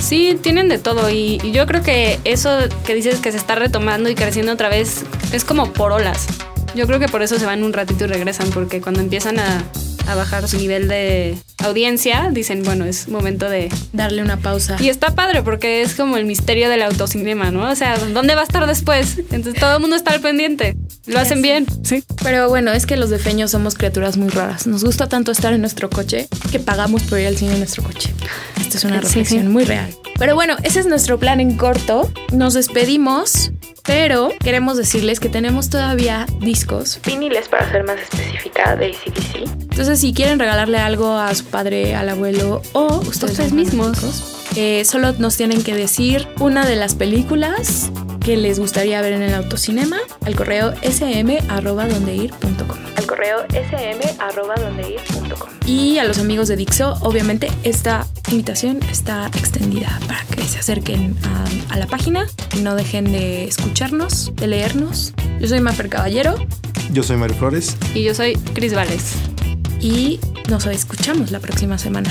Sí, 0.00 0.38
tienen 0.42 0.68
de 0.68 0.78
todo 0.78 1.08
y, 1.08 1.40
y 1.42 1.52
yo 1.52 1.66
creo 1.66 1.82
que 1.82 2.18
eso 2.24 2.50
que 2.84 2.94
dices 2.94 3.20
que 3.20 3.32
se 3.32 3.38
está 3.38 3.54
retomando 3.54 4.10
y 4.10 4.14
creciendo 4.14 4.52
otra 4.52 4.68
vez 4.68 5.04
es 5.32 5.44
como 5.44 5.72
por 5.72 5.92
olas. 5.92 6.26
Yo 6.74 6.86
creo 6.86 6.98
que 6.98 7.08
por 7.08 7.22
eso 7.22 7.38
se 7.38 7.46
van 7.46 7.62
un 7.62 7.72
ratito 7.72 8.04
y 8.04 8.08
regresan, 8.08 8.50
porque 8.50 8.80
cuando 8.80 9.00
empiezan 9.00 9.38
a, 9.38 9.64
a 10.08 10.14
bajar 10.14 10.48
su 10.48 10.58
nivel 10.58 10.88
de 10.88 11.38
audiencia, 11.62 12.28
dicen, 12.32 12.62
bueno, 12.64 12.84
es 12.84 13.08
momento 13.08 13.48
de... 13.48 13.70
darle 13.92 14.22
una 14.22 14.36
pausa. 14.36 14.76
Y 14.80 14.88
está 14.88 15.14
padre 15.14 15.42
porque 15.42 15.82
es 15.82 15.94
como 15.94 16.16
el 16.16 16.26
misterio 16.26 16.68
del 16.68 16.82
autocinema, 16.82 17.50
¿no? 17.50 17.70
O 17.70 17.74
sea, 17.74 17.96
¿dónde 17.96 18.34
va 18.34 18.42
a 18.42 18.44
estar 18.44 18.66
después? 18.66 19.18
Entonces 19.18 19.54
todo 19.54 19.76
el 19.76 19.80
mundo 19.80 19.96
está 19.96 20.12
al 20.12 20.20
pendiente. 20.20 20.76
Lo 21.06 21.18
hacen 21.18 21.42
bien. 21.42 21.66
Sí. 21.82 22.02
Pero 22.22 22.48
bueno, 22.48 22.72
es 22.72 22.86
que 22.86 22.96
los 22.96 23.10
de 23.10 23.18
Feño 23.18 23.46
somos 23.48 23.74
criaturas 23.74 24.16
muy 24.16 24.28
raras. 24.30 24.66
Nos 24.66 24.84
gusta 24.84 25.08
tanto 25.08 25.32
estar 25.32 25.52
en 25.52 25.60
nuestro 25.60 25.90
coche 25.90 26.28
que 26.50 26.58
pagamos 26.60 27.02
por 27.02 27.18
ir 27.18 27.26
al 27.26 27.36
cine 27.36 27.52
en 27.52 27.58
nuestro 27.58 27.82
coche. 27.82 28.14
Esto 28.60 28.78
es 28.78 28.84
una 28.84 29.00
reflexión 29.00 29.42
sí. 29.42 29.48
muy 29.48 29.64
real. 29.64 29.94
Pero 30.18 30.34
bueno, 30.34 30.56
ese 30.62 30.80
es 30.80 30.86
nuestro 30.86 31.18
plan 31.18 31.40
en 31.40 31.56
corto. 31.56 32.10
Nos 32.32 32.54
despedimos, 32.54 33.50
pero 33.82 34.30
queremos 34.42 34.76
decirles 34.76 35.20
que 35.20 35.28
tenemos 35.28 35.68
todavía 35.68 36.26
discos. 36.40 37.00
Viniles, 37.04 37.48
para 37.48 37.70
ser 37.70 37.84
más 37.84 37.98
específica, 38.00 38.76
de 38.76 38.86
ACDC. 38.86 39.50
Entonces, 39.62 40.00
si 40.00 40.14
quieren 40.14 40.38
regalarle 40.38 40.78
algo 40.78 41.12
a 41.12 41.34
su 41.34 41.44
padre, 41.46 41.94
al 41.94 42.08
abuelo 42.08 42.62
o 42.72 43.00
ustedes, 43.00 43.52
mismos. 43.52 44.48
eh, 44.56 44.84
solo 44.84 45.12
nos 45.18 45.36
tienen 45.36 45.62
que 45.62 45.74
decir 45.74 46.28
una 46.38 46.64
de 46.64 46.76
las 46.76 46.94
películas 46.94 47.90
que 48.24 48.36
les 48.36 48.58
gustaría 48.58 49.00
ver 49.02 49.12
en 49.12 49.22
el 49.22 49.34
autocinema 49.34 49.98
al 50.24 50.34
correo 50.34 50.72
sm.dondeir.com. 50.82 52.78
Al 52.96 53.06
correo 53.06 53.44
sm.dondeir.com. 53.50 55.48
Y 55.66 55.98
a 55.98 56.04
los 56.04 56.18
amigos 56.18 56.48
de 56.48 56.56
Dixo, 56.56 56.94
obviamente, 57.02 57.50
esta 57.62 58.06
invitación 58.30 58.80
está 58.90 59.26
extendida 59.36 60.00
para 60.06 60.24
que 60.24 60.42
se 60.44 60.58
acerquen 60.58 61.16
a, 61.22 61.44
a 61.74 61.78
la 61.78 61.86
página 61.86 62.26
y 62.56 62.60
no 62.60 62.74
dejen 62.74 63.12
de 63.12 63.44
escucharnos, 63.44 64.32
de 64.34 64.46
leernos. 64.46 65.12
Yo 65.38 65.46
soy 65.48 65.60
Mafer 65.60 65.88
Caballero 65.90 66.34
Yo 66.92 67.02
soy 67.02 67.16
Mario 67.18 67.36
Flores. 67.36 67.76
Y 67.94 68.04
yo 68.04 68.14
soy 68.14 68.34
Cris 68.54 68.74
Vales. 68.74 69.12
y 69.80 70.18
nos 70.48 70.64
escuchamos 70.66 71.30
la 71.30 71.40
próxima 71.40 71.76
semana. 71.78 72.10